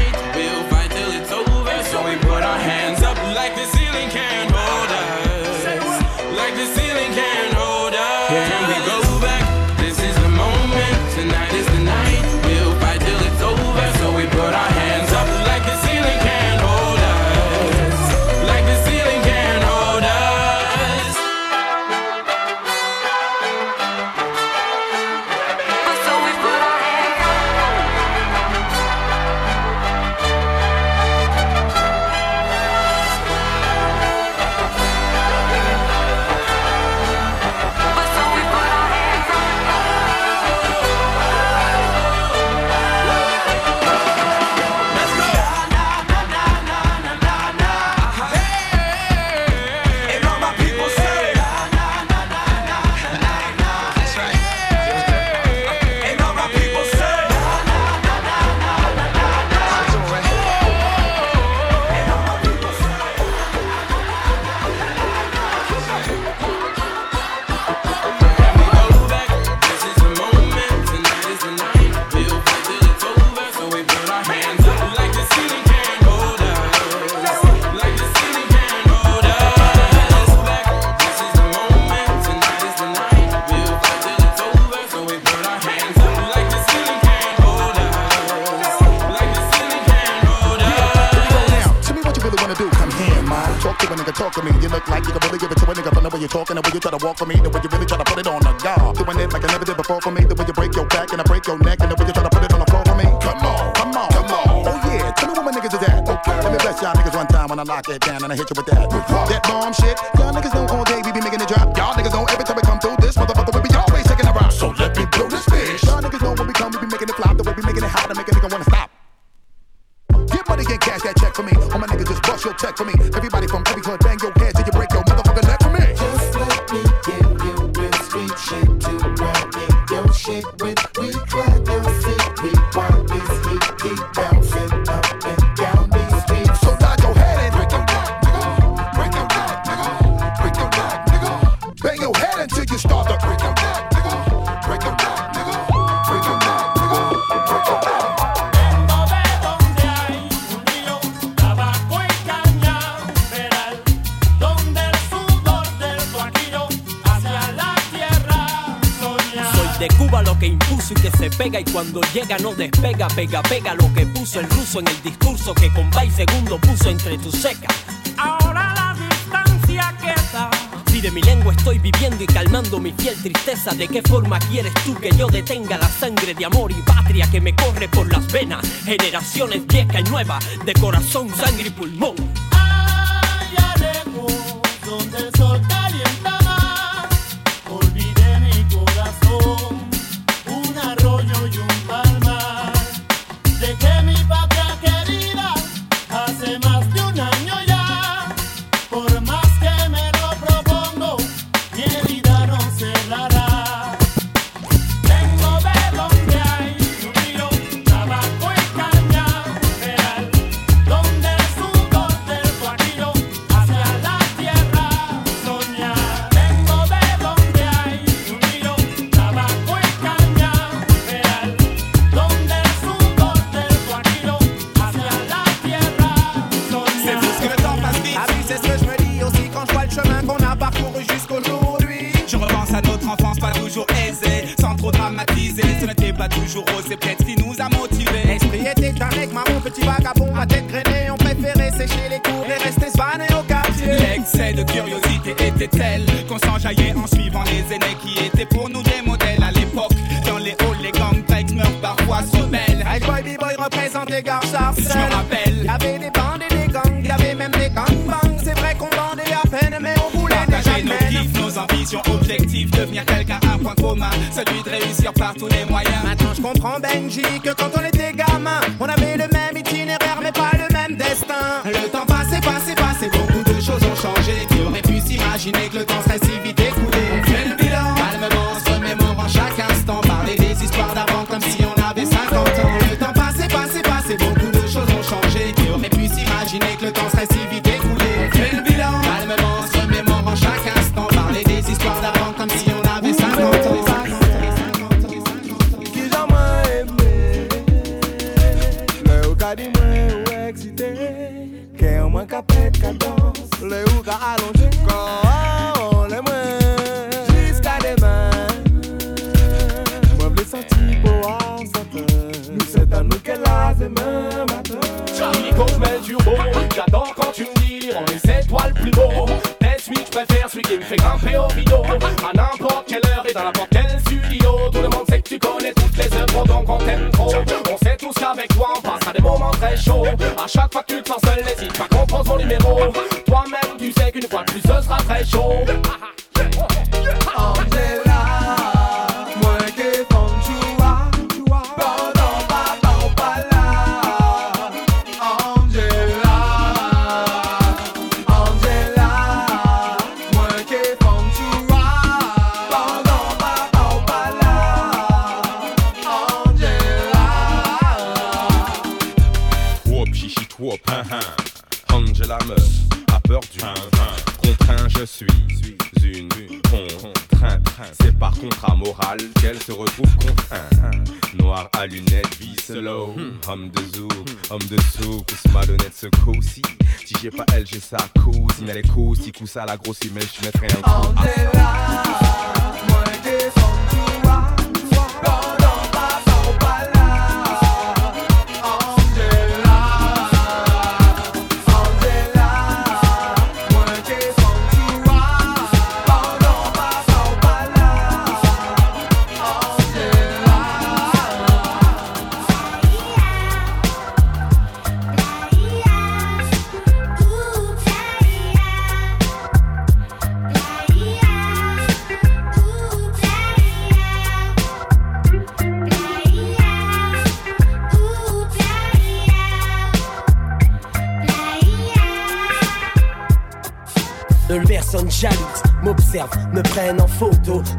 [94.31, 94.63] talk to me.
[94.63, 96.29] You look like you can really give it to a nigga from the way you're
[96.29, 98.05] talking, the way you try to walk for me, the way you really try to
[98.05, 98.97] put it on a guard.
[98.97, 101.13] Doing it like I never did before for me, the way you break your back
[101.13, 102.69] and I break your neck, and the way you try to put it on the
[102.71, 103.07] floor for me.
[103.21, 104.47] Come on, come on, come on.
[104.71, 106.07] Oh yeah, tell me what my niggas is at.
[106.07, 108.37] Okay, let me bless y'all niggas one time when I lock it down and I
[108.37, 108.87] hit you with that.
[108.91, 111.75] That bomb shit, y'all niggas know all day we be making it drop.
[111.77, 111.95] Y'all
[122.71, 122.95] check for me.
[123.15, 124.30] Everybody from every hood, bang yo.
[159.81, 163.41] de Cuba lo que impuso y que se pega y cuando llega no despega, pega,
[163.41, 167.17] pega lo que puso el ruso en el discurso que con y segundo puso entre
[167.17, 167.75] tus secas.
[168.19, 170.51] Ahora la distancia queda.
[170.91, 174.75] Si de mi lengua estoy viviendo y calmando mi fiel tristeza, ¿de qué forma quieres
[174.85, 178.31] tú que yo detenga la sangre de amor y patria que me corre por las
[178.31, 178.67] venas?
[178.85, 182.17] Generaciones vieja y nueva, de corazón, sangre y pulmón.
[182.53, 184.35] Allá lejos,
[184.85, 185.80] donde el sol
[265.41, 266.05] tous les moyens.
[266.05, 267.90] Maintenant je comprends Benji que quand on est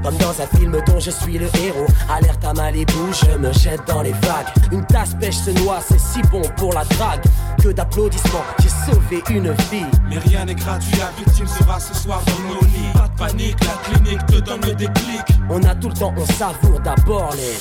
[0.03, 1.85] Comme dans un film dont je suis le héros.
[2.09, 4.47] Alerte à Malibu, je me jette dans les vagues.
[4.71, 7.21] Une tasse pêche se noie, c'est si bon pour la drague.
[7.61, 9.85] Que d'applaudissements, j'ai sauvé une vie.
[10.09, 12.91] Mais rien n'est gratuit, la victime sera ce soir dans nos lits.
[12.93, 15.21] Pas de panique, la clinique te donne le déclic.
[15.49, 17.59] On a tout le temps, on savoure d'abord les.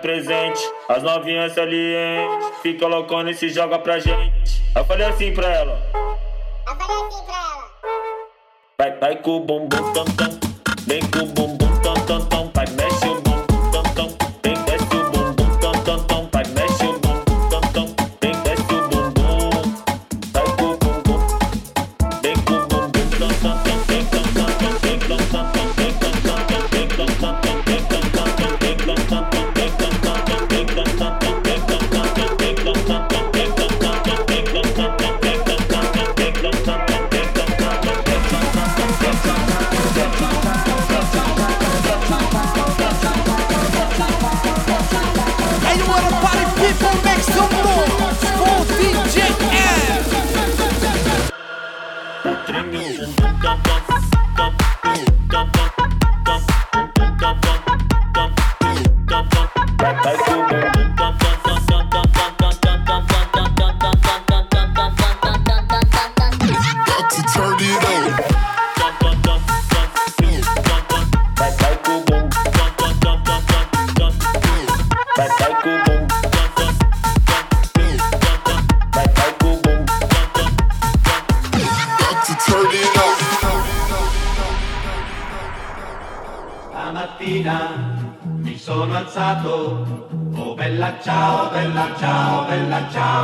[0.00, 0.60] presente.
[0.88, 2.28] As novinhas ali, hein?
[2.62, 4.62] Fica loucona e se joga pra gente.
[4.74, 5.78] Eu falei assim pra ela.
[6.66, 7.70] Eu falei assim pra ela.
[8.78, 10.29] Vai, vai com o bumbum tam, tam.
[60.02, 60.39] Got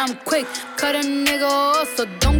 [0.00, 0.46] I'm quick.
[0.78, 2.39] Cut a nigga off, so don't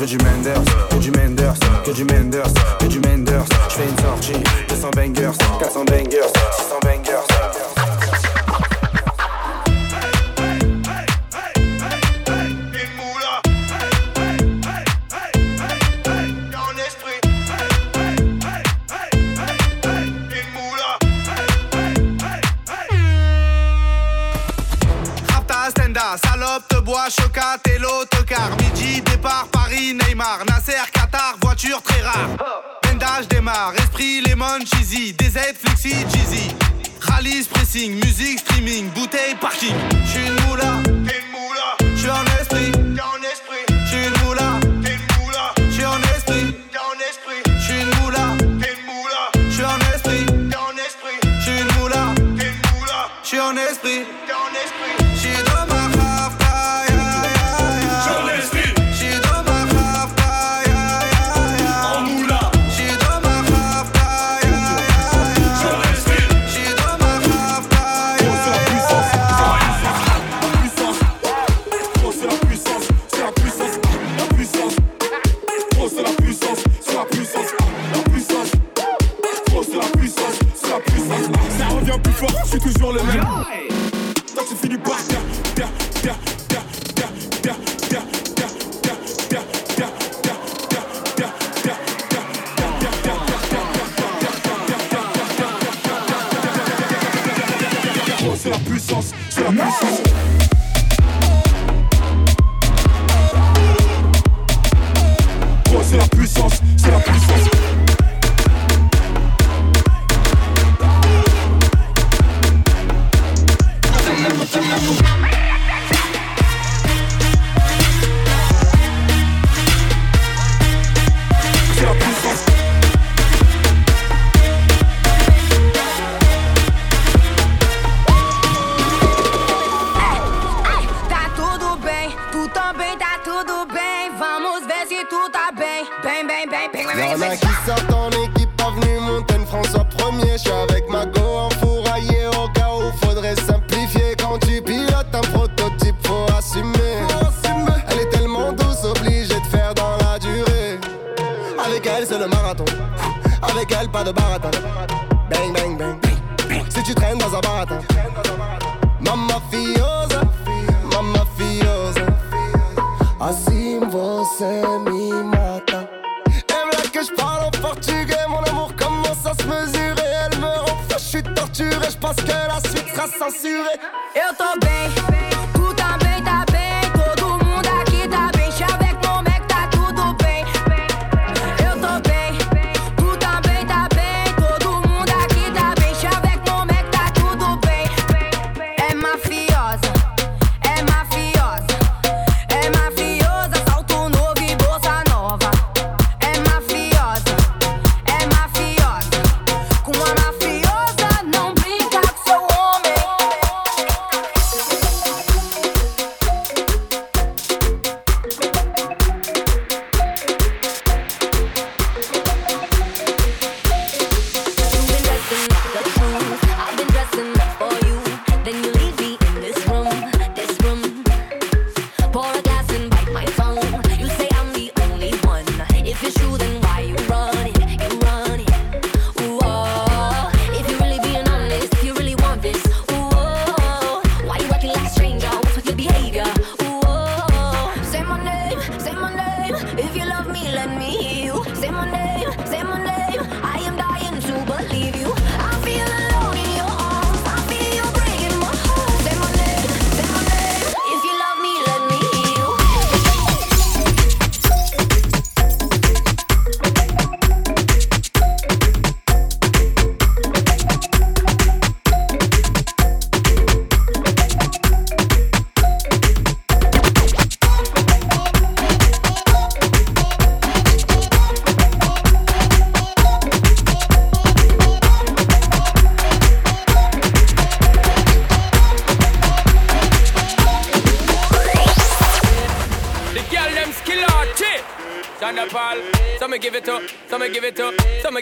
[0.00, 1.54] veux du Menders, que du Menders,
[1.84, 3.44] que du Menders, que du Menders.
[3.68, 6.32] Je fais une sortie, 200 bangers, 400 bangers,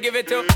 [0.09, 0.48] give it to,